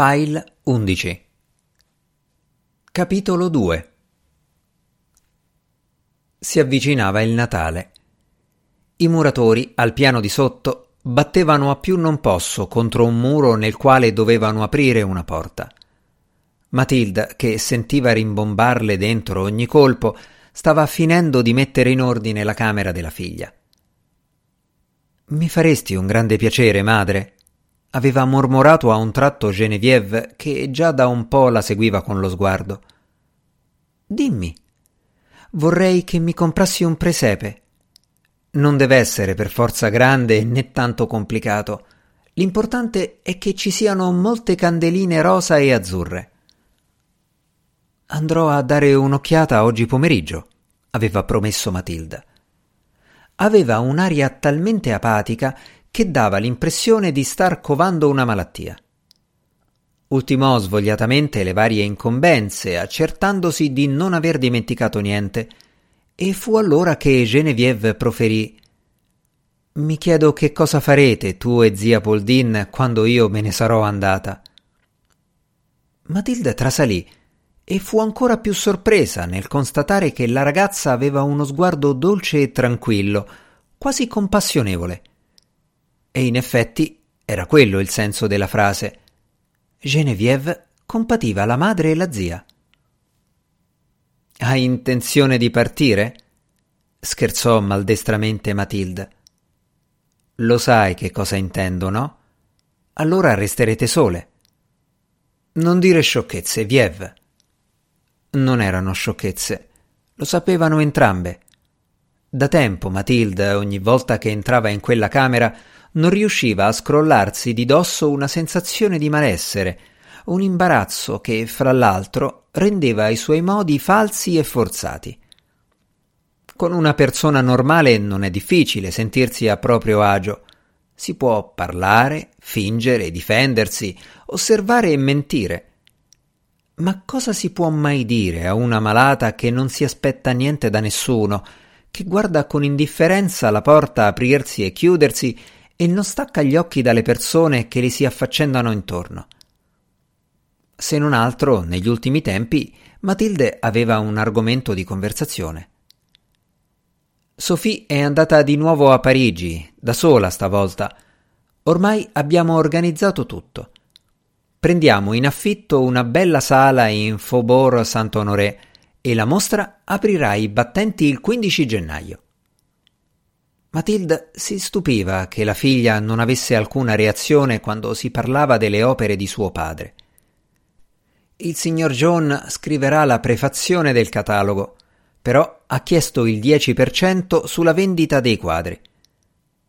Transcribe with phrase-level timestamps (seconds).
[0.00, 1.24] File 11
[2.92, 3.92] Capitolo 2
[6.38, 7.90] Si avvicinava il Natale.
[8.98, 13.74] I muratori, al piano di sotto, battevano a più non posso contro un muro nel
[13.74, 15.68] quale dovevano aprire una porta.
[16.68, 20.16] Matilda, che sentiva rimbombarle dentro ogni colpo,
[20.52, 23.52] stava finendo di mettere in ordine la camera della figlia.
[25.30, 27.32] Mi faresti un grande piacere, madre?
[27.90, 32.28] Aveva mormorato a un tratto Genevieve che già da un po' la seguiva con lo
[32.28, 32.82] sguardo.
[34.06, 34.54] Dimmi.
[35.52, 37.62] Vorrei che mi comprassi un presepe.
[38.50, 41.86] Non deve essere per forza grande né tanto complicato.
[42.34, 46.30] L'importante è che ci siano molte candeline rosa e azzurre.
[48.06, 50.46] Andrò a dare un'occhiata oggi pomeriggio,
[50.90, 52.24] aveva promesso Matilda.
[53.40, 55.56] Aveva un'aria talmente apatica
[55.90, 58.76] che dava l'impressione di star covando una malattia.
[60.08, 65.48] Ultimò svogliatamente le varie incombenze, accertandosi di non aver dimenticato niente,
[66.14, 68.58] e fu allora che Genevieve proferì
[69.74, 74.42] Mi chiedo che cosa farete tu e zia Poldin quando io me ne sarò andata.
[76.08, 77.06] Matilde trasalì
[77.70, 82.50] e fu ancora più sorpresa nel constatare che la ragazza aveva uno sguardo dolce e
[82.50, 83.28] tranquillo,
[83.76, 85.02] quasi compassionevole.
[86.10, 89.00] E in effetti era quello il senso della frase.
[89.78, 92.42] Genevieve compativa la madre e la zia.
[94.38, 96.16] Hai intenzione di partire?
[96.98, 99.06] scherzò maldestramente Matilda.
[100.36, 102.16] Lo sai che cosa intendo, no?
[102.94, 104.28] Allora resterete sole.
[105.52, 107.16] Non dire sciocchezze, Viev.
[108.30, 109.68] Non erano sciocchezze,
[110.14, 111.40] lo sapevano entrambe.
[112.28, 115.54] Da tempo Matilda, ogni volta che entrava in quella camera,
[115.92, 119.78] non riusciva a scrollarsi di dosso una sensazione di malessere,
[120.26, 125.18] un imbarazzo che, fra l'altro, rendeva i suoi modi falsi e forzati.
[126.54, 130.42] Con una persona normale non è difficile sentirsi a proprio agio.
[130.94, 135.67] Si può parlare, fingere, difendersi, osservare e mentire.
[136.78, 140.80] Ma cosa si può mai dire a una malata che non si aspetta niente da
[140.80, 141.44] nessuno,
[141.90, 145.36] che guarda con indifferenza la porta aprirsi e chiudersi
[145.74, 149.26] e non stacca gli occhi dalle persone che le si affaccendano intorno.
[150.76, 155.68] Se non altro, negli ultimi tempi, Matilde aveva un argomento di conversazione.
[157.34, 160.96] Sophie è andata di nuovo a Parigi, da sola stavolta.
[161.64, 163.70] Ormai abbiamo organizzato tutto.
[164.60, 168.58] Prendiamo in affitto una bella sala in Faubourg Saint-Honoré
[169.00, 172.22] e la mostra aprirà i battenti il 15 gennaio.
[173.70, 179.14] Matilda si stupiva che la figlia non avesse alcuna reazione quando si parlava delle opere
[179.14, 179.94] di suo padre.
[181.36, 184.74] Il signor John scriverà la prefazione del catalogo,
[185.22, 188.80] però ha chiesto il 10% sulla vendita dei quadri.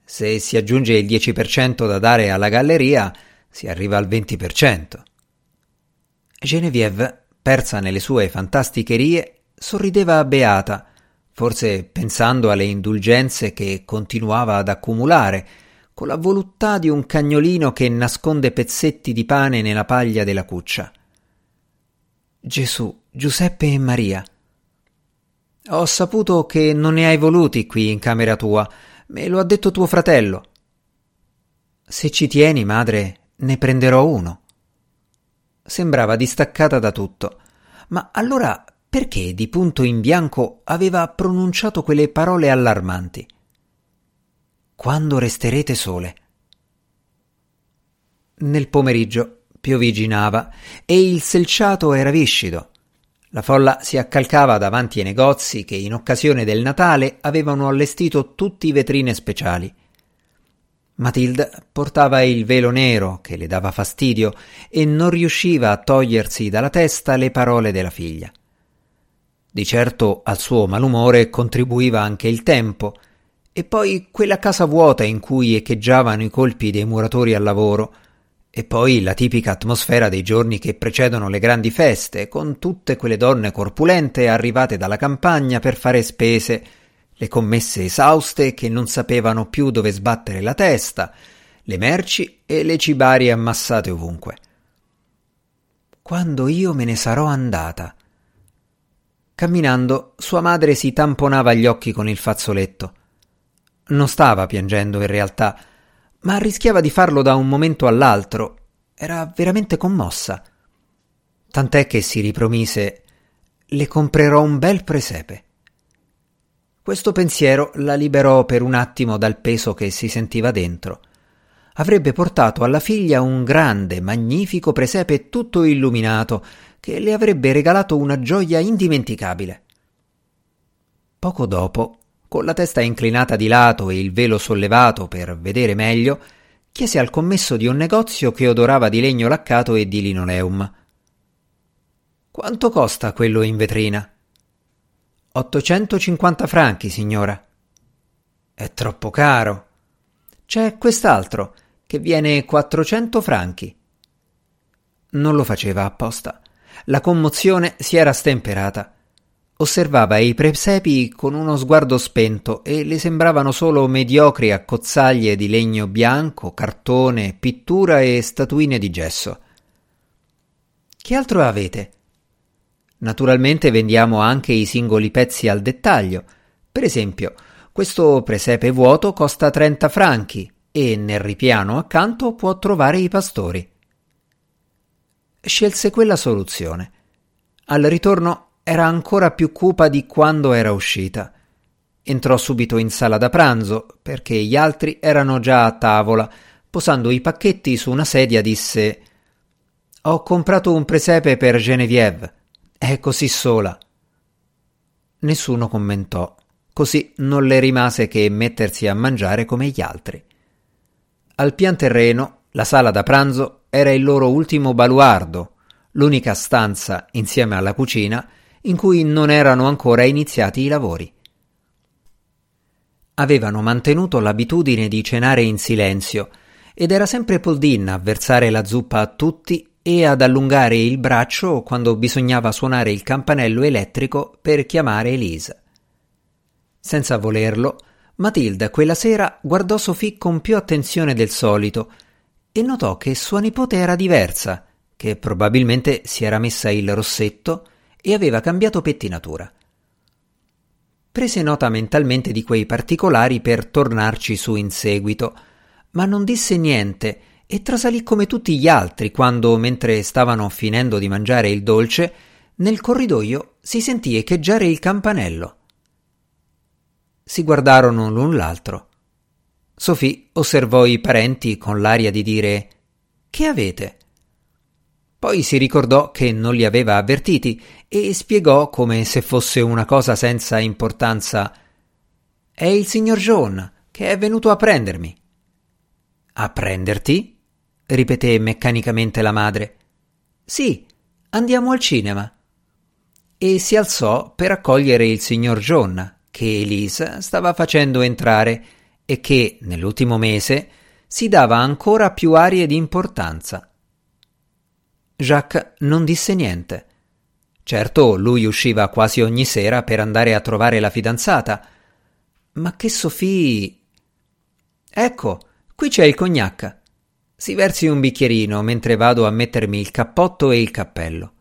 [0.03, 3.13] Se si aggiunge il 10% da dare alla galleria,
[3.49, 5.01] si arriva al 20%.
[6.39, 10.89] Genevieve, persa nelle sue fantasticherie, sorrideva beata
[11.39, 15.47] forse pensando alle indulgenze che continuava ad accumulare,
[15.93, 20.91] con la voluttà di un cagnolino che nasconde pezzetti di pane nella paglia della cuccia.
[22.41, 24.21] Gesù, Giuseppe e Maria.
[25.69, 28.69] Ho saputo che non ne hai voluti qui in camera tua,
[29.07, 30.43] me lo ha detto tuo fratello.
[31.87, 34.41] Se ci tieni, madre, ne prenderò uno.
[35.63, 37.39] Sembrava distaccata da tutto.
[37.89, 43.27] Ma allora perché di punto in bianco aveva pronunciato quelle parole allarmanti.
[44.75, 46.15] Quando resterete sole.
[48.37, 50.51] Nel pomeriggio pioviginava
[50.85, 52.69] e il selciato era viscido.
[53.31, 58.71] La folla si accalcava davanti ai negozi che in occasione del Natale avevano allestito tutti
[58.71, 59.71] vetrine speciali.
[60.99, 64.33] Matilda portava il velo nero che le dava fastidio
[64.69, 68.29] e non riusciva a togliersi dalla testa le parole della figlia.
[69.51, 72.95] Di certo al suo malumore contribuiva anche il tempo,
[73.53, 77.93] e poi quella casa vuota in cui echeggiavano i colpi dei muratori al lavoro,
[78.51, 83.15] e poi la tipica atmosfera dei giorni che precedono le grandi feste, con tutte quelle
[83.15, 86.63] donne corpulente arrivate dalla campagna per fare spese,
[87.21, 91.13] le commesse esauste che non sapevano più dove sbattere la testa,
[91.63, 94.37] le merci e le cibarie ammassate ovunque.
[96.01, 97.93] Quando io me ne sarò andata,
[99.35, 102.93] Camminando, sua madre si tamponava gli occhi con il fazzoletto.
[103.87, 105.57] Non stava piangendo in realtà,
[106.21, 108.57] ma rischiava di farlo da un momento all'altro,
[108.93, 110.43] era veramente commossa.
[111.49, 113.03] Tant'è che si ripromise
[113.65, 115.43] le comprerò un bel presepe.
[116.81, 121.01] Questo pensiero la liberò per un attimo dal peso che si sentiva dentro.
[121.73, 126.43] Avrebbe portato alla figlia un grande, magnifico presepe tutto illuminato,
[126.79, 129.63] che le avrebbe regalato una gioia indimenticabile.
[131.19, 131.97] Poco dopo,
[132.27, 136.19] con la testa inclinata di lato e il velo sollevato per vedere meglio,
[136.71, 140.73] chiese al commesso di un negozio che odorava di legno laccato e di linoleum.
[142.31, 144.09] Quanto costa quello in vetrina?
[145.31, 147.45] 850 franchi, signora.
[148.53, 149.67] È troppo caro.
[150.45, 151.53] C'è quest'altro,
[151.85, 153.75] che viene 400 franchi.
[155.11, 156.41] Non lo faceva apposta.
[156.85, 158.93] La commozione si era stemperata.
[159.57, 165.85] Osservava i presepi con uno sguardo spento e le sembravano solo mediocri accozzaglie di legno
[165.87, 169.39] bianco, cartone, pittura e statuine di gesso.
[170.97, 171.91] Che altro avete?
[172.99, 176.23] Naturalmente vendiamo anche i singoli pezzi al dettaglio.
[176.71, 177.33] Per esempio,
[177.71, 183.67] questo presepe vuoto costa 30 franchi e nel ripiano accanto può trovare i pastori.
[185.41, 186.91] Scelse quella soluzione.
[187.65, 191.31] Al ritorno era ancora più cupa di quando era uscita.
[192.03, 196.29] Entrò subito in sala da pranzo, perché gli altri erano già a tavola.
[196.69, 199.01] Posando i pacchetti su una sedia disse
[200.03, 202.33] Ho comprato un presepe per Genevieve.
[202.81, 203.77] È così sola.
[205.19, 206.33] Nessuno commentò.
[206.71, 210.23] Così non le rimase che mettersi a mangiare come gli altri.
[211.35, 215.55] Al pian terreno, la sala da pranzo era il loro ultimo baluardo,
[215.91, 218.25] l'unica stanza, insieme alla cucina,
[218.61, 221.11] in cui non erano ancora iniziati i lavori.
[223.15, 226.29] Avevano mantenuto l'abitudine di cenare in silenzio
[226.73, 231.61] ed era sempre Poldin a versare la zuppa a tutti e ad allungare il braccio
[231.63, 235.55] quando bisognava suonare il campanello elettrico per chiamare Elisa.
[236.79, 237.77] Senza volerlo,
[238.15, 241.91] Matilda quella sera guardò Sophie con più attenzione del solito
[242.51, 244.65] e notò che sua nipote era diversa,
[244.95, 247.67] che probabilmente si era messa il rossetto
[248.01, 249.51] e aveva cambiato pettinatura.
[251.11, 255.35] Prese nota mentalmente di quei particolari per tornarci su in seguito,
[255.91, 257.19] ma non disse niente
[257.51, 262.13] e trasalì come tutti gli altri quando, mentre stavano finendo di mangiare il dolce,
[262.57, 265.57] nel corridoio si sentì echeggiare il campanello.
[267.23, 268.89] Si guardarono l'un l'altro.
[269.75, 272.69] Sophie osservò i parenti con l'aria di dire
[273.31, 273.97] Che avete?
[275.17, 280.15] Poi si ricordò che non li aveva avvertiti e spiegò come se fosse una cosa
[280.15, 281.51] senza importanza.
[282.51, 285.17] È il signor John che è venuto a prendermi.
[286.33, 287.37] A prenderti?
[287.89, 289.75] Ripeté meccanicamente la madre.
[290.45, 290.85] Sì,
[291.29, 292.31] andiamo al cinema.
[293.37, 298.63] E si alzò per accogliere il signor John, che Elisa stava facendo entrare
[299.05, 300.69] e che, nell'ultimo mese,
[301.07, 303.71] si dava ancora più arie di importanza.
[305.15, 306.85] Jacques non disse niente.
[307.63, 311.65] Certo, lui usciva quasi ogni sera per andare a trovare la fidanzata.
[312.53, 313.77] Ma che Sophie.
[314.89, 315.39] Ecco,
[315.75, 316.78] qui c'è il cognac.
[317.39, 321.31] Si versi un bicchierino mentre vado a mettermi il cappotto e il cappello.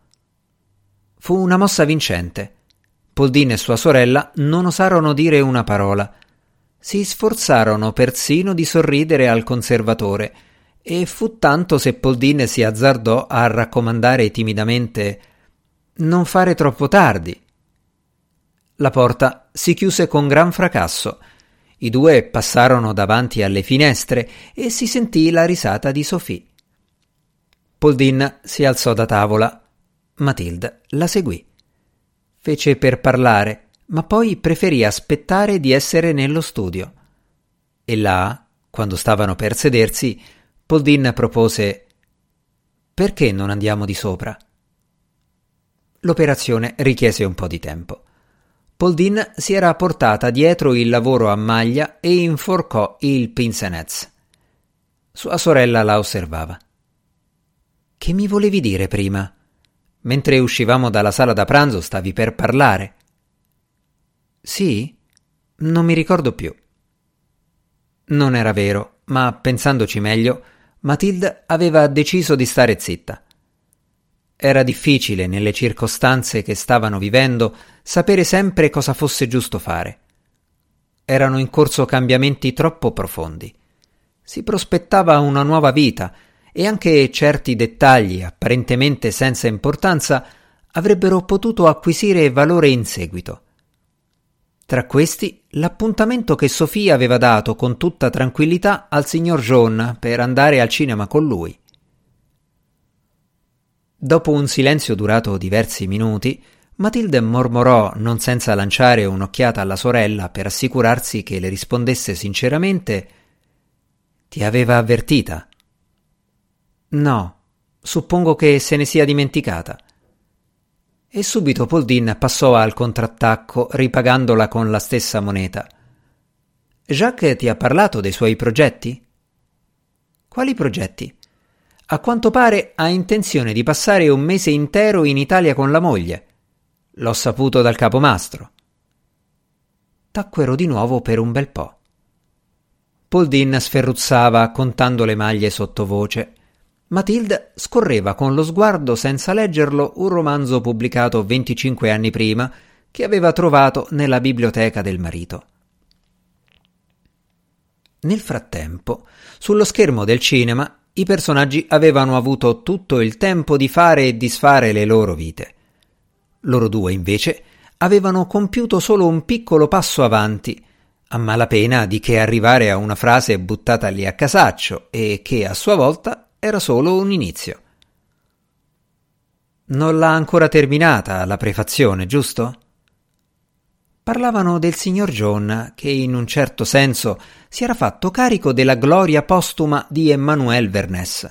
[1.19, 2.55] Fu una mossa vincente.
[3.12, 6.14] Poldin e sua sorella non osarono dire una parola.
[6.78, 10.33] Si sforzarono persino di sorridere al conservatore
[10.81, 15.21] e fu tanto se Poldin si azzardò a raccomandare timidamente
[15.95, 17.43] non fare troppo tardi.
[18.76, 21.19] La porta si chiuse con gran fracasso.
[21.78, 26.44] I due passarono davanti alle finestre e si sentì la risata di Sophie.
[27.78, 29.62] Poldin si alzò da tavola.
[30.16, 31.44] Matilda la seguì.
[32.38, 36.92] Fece per parlare, ma poi preferì aspettare di essere nello studio.
[37.85, 40.20] E là, quando stavano per sedersi,
[40.66, 41.87] Poldin propose
[42.92, 44.37] Perché non andiamo di sopra?
[46.00, 48.02] L'operazione richiese un po' di tempo.
[48.78, 54.08] Poldin si era portata dietro il lavoro a maglia e inforcò il pincenez.
[55.11, 56.56] Sua sorella la osservava.
[57.99, 59.35] Che mi volevi dire prima?
[60.02, 62.94] Mentre uscivamo dalla sala da pranzo stavi per parlare.
[64.40, 64.97] Sì?
[65.56, 66.54] Non mi ricordo più.
[68.04, 70.44] Non era vero, ma pensandoci meglio,
[70.82, 73.25] Matilde aveva deciso di stare zitta.
[74.40, 79.99] Era difficile, nelle circostanze che stavano vivendo, sapere sempre cosa fosse giusto fare.
[81.04, 83.52] Erano in corso cambiamenti troppo profondi.
[84.23, 86.14] Si prospettava una nuova vita
[86.52, 90.25] e anche certi dettagli apparentemente senza importanza
[90.71, 93.42] avrebbero potuto acquisire valore in seguito.
[94.64, 100.61] Tra questi, l'appuntamento che Sofia aveva dato con tutta tranquillità al signor John per andare
[100.61, 101.59] al cinema con lui.
[104.00, 106.40] Dopo un silenzio durato diversi minuti,
[106.76, 113.09] Matilde mormorò, non senza lanciare un'occhiata alla sorella per assicurarsi che le rispondesse sinceramente
[114.28, 115.49] Ti aveva avvertita?
[116.90, 117.40] No,
[117.83, 119.76] suppongo che se ne sia dimenticata
[121.11, 125.67] e subito Poldin passò al contrattacco ripagandola con la stessa moneta.
[126.87, 129.05] Jacques ti ha parlato dei suoi progetti?
[130.28, 131.18] Quali progetti?
[131.90, 136.26] A quanto pare ha intenzione di passare un mese intero in Italia con la moglie.
[136.92, 138.50] L'ho saputo dal capomastro.
[140.11, 141.78] Tacquero di nuovo per un bel po'.
[143.09, 146.35] Poldin sferruzzava contando le maglie sottovoce
[146.88, 152.50] Matilde scorreva con lo sguardo senza leggerlo un romanzo pubblicato 25 anni prima
[152.90, 155.45] che aveva trovato nella biblioteca del marito.
[158.00, 159.07] Nel frattempo,
[159.38, 164.73] sullo schermo del cinema, i personaggi avevano avuto tutto il tempo di fare e disfare
[164.73, 165.55] le loro vite.
[166.40, 167.43] Loro due, invece,
[167.78, 170.61] avevano compiuto solo un piccolo passo avanti,
[171.11, 175.55] a malapena di che arrivare a una frase buttata lì a casaccio e che a
[175.55, 177.61] sua volta era solo un inizio.
[179.67, 182.59] Non l'ha ancora terminata la prefazione, giusto?
[184.09, 189.23] Parlavano del signor John, che in un certo senso si era fatto carico della gloria
[189.23, 191.31] postuma di Emmanuel Vernès.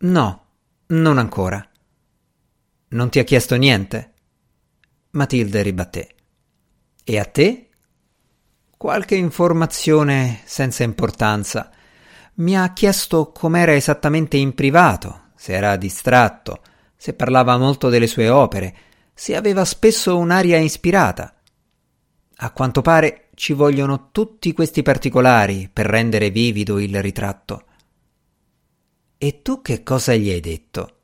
[0.00, 0.44] No,
[0.88, 1.66] non ancora.
[2.88, 4.12] Non ti ha chiesto niente?
[5.12, 6.14] Matilde ribatté.
[7.02, 7.70] E a te?
[8.76, 11.70] Qualche informazione senza importanza
[12.34, 16.60] mi ha chiesto com'era esattamente in privato, se era distratto,
[16.94, 18.76] se parlava molto delle sue opere,
[19.14, 21.34] se aveva spesso un'aria ispirata.
[22.36, 27.64] A quanto pare ci vogliono tutti questi particolari per rendere vivido il ritratto.
[29.16, 30.96] E tu che cosa gli hai detto?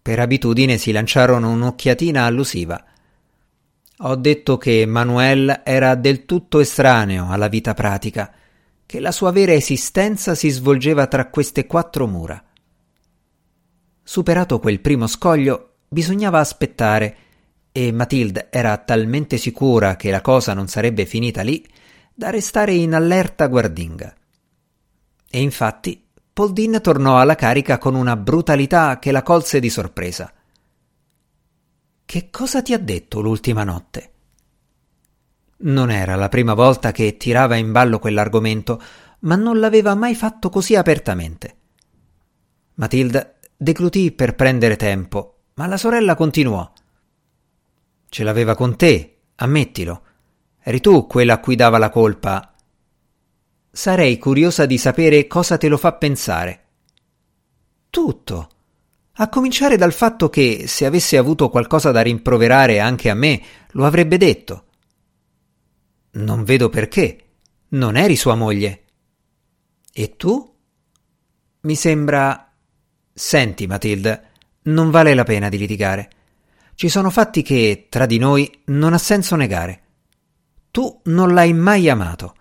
[0.00, 2.82] Per abitudine si lanciarono un'occhiatina allusiva.
[3.98, 8.32] Ho detto che Manuel era del tutto estraneo alla vita pratica
[8.86, 12.42] che la sua vera esistenza si svolgeva tra queste quattro mura.
[14.02, 17.16] Superato quel primo scoglio, bisognava aspettare,
[17.70, 21.66] e Matilde era talmente sicura che la cosa non sarebbe finita lì
[22.12, 24.14] da restare in allerta guardinga.
[25.30, 30.32] E infatti Poldin tornò alla carica con una brutalità che la colse di sorpresa.
[32.04, 34.10] Che cosa ti ha detto l'ultima notte?
[35.58, 38.82] Non era la prima volta che tirava in ballo quell'argomento,
[39.20, 41.56] ma non l'aveva mai fatto così apertamente.
[42.74, 46.72] Matilda deglutì per prendere tempo, ma la sorella continuò.
[48.08, 50.02] Ce l'aveva con te, ammettilo.
[50.60, 52.54] Eri tu quella a cui dava la colpa.
[53.70, 56.64] Sarei curiosa di sapere cosa te lo fa pensare.
[57.90, 58.48] Tutto.
[59.14, 63.42] A cominciare dal fatto che, se avesse avuto qualcosa da rimproverare anche a me,
[63.72, 64.64] lo avrebbe detto.
[66.12, 67.18] Non vedo perché.
[67.68, 68.84] Non eri sua moglie.
[69.92, 70.56] E tu?
[71.60, 72.52] Mi sembra.
[73.12, 74.30] Senti, Matilde,
[74.64, 76.10] non vale la pena di litigare.
[76.74, 79.82] Ci sono fatti che, tra di noi, non ha senso negare.
[80.70, 82.34] Tu non l'hai mai amato.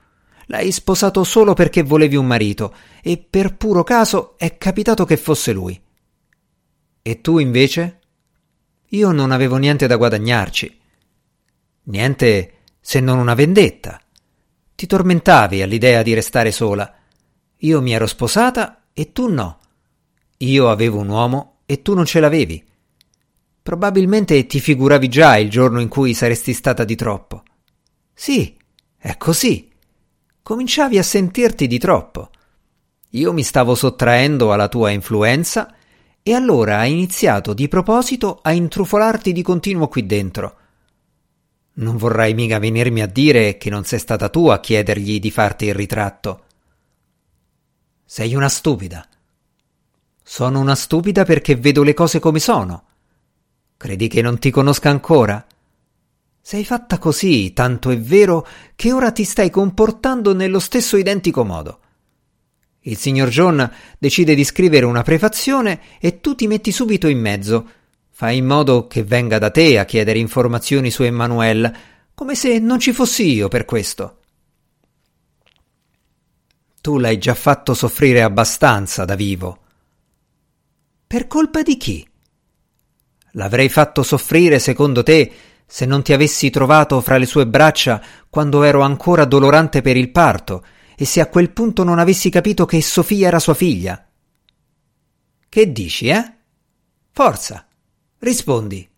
[0.48, 5.54] L'hai sposato solo perché volevi un marito e per puro caso è capitato che fosse
[5.54, 5.80] lui.
[7.02, 8.00] E tu invece?
[8.90, 10.80] Io non avevo niente da guadagnarci.
[11.84, 14.00] Niente se non una vendetta.
[14.76, 16.94] Ti tormentavi all'idea di restare sola.
[17.58, 19.60] Io mi ero sposata e tu no.
[20.38, 22.64] Io avevo un uomo e tu non ce l'avevi.
[23.62, 27.44] Probabilmente ti figuravi già il giorno in cui saresti stata di troppo.
[28.14, 28.58] Sì,
[28.98, 29.70] è così.
[30.42, 32.30] Cominciavi a sentirti di troppo.
[33.12, 35.74] Io mi stavo sottraendo alla tua influenza
[36.22, 40.58] e allora hai iniziato di proposito a intrufolarti di continuo qui dentro
[41.76, 45.66] non vorrai mica venirmi a dire che non sei stata tu a chiedergli di farti
[45.66, 46.46] il ritratto.
[48.06, 49.08] Sei una stupida.
[50.24, 52.86] Sono una stupida perché vedo le cose come sono.
[53.78, 55.46] Credi che non ti conosca ancora?
[56.42, 61.80] Sei fatta così, tanto è vero che ora ti stai comportando nello stesso identico modo.
[62.82, 67.68] Il signor John decide di scrivere una prefazione e tu ti metti subito in mezzo
[68.16, 71.76] Fai in modo che venga da te a chiedere informazioni su Emmanuel,
[72.14, 74.20] come se non ci fossi io per questo.
[76.80, 79.63] Tu l'hai già fatto soffrire abbastanza da vivo.
[81.14, 82.04] Per colpa di chi?
[83.34, 85.32] L'avrei fatto soffrire, secondo te,
[85.64, 90.10] se non ti avessi trovato fra le sue braccia quando ero ancora dolorante per il
[90.10, 90.66] parto
[90.98, 94.04] e se a quel punto non avessi capito che Sofia era sua figlia.
[95.48, 96.34] Che dici, eh?
[97.12, 97.64] Forza,
[98.18, 98.90] rispondi.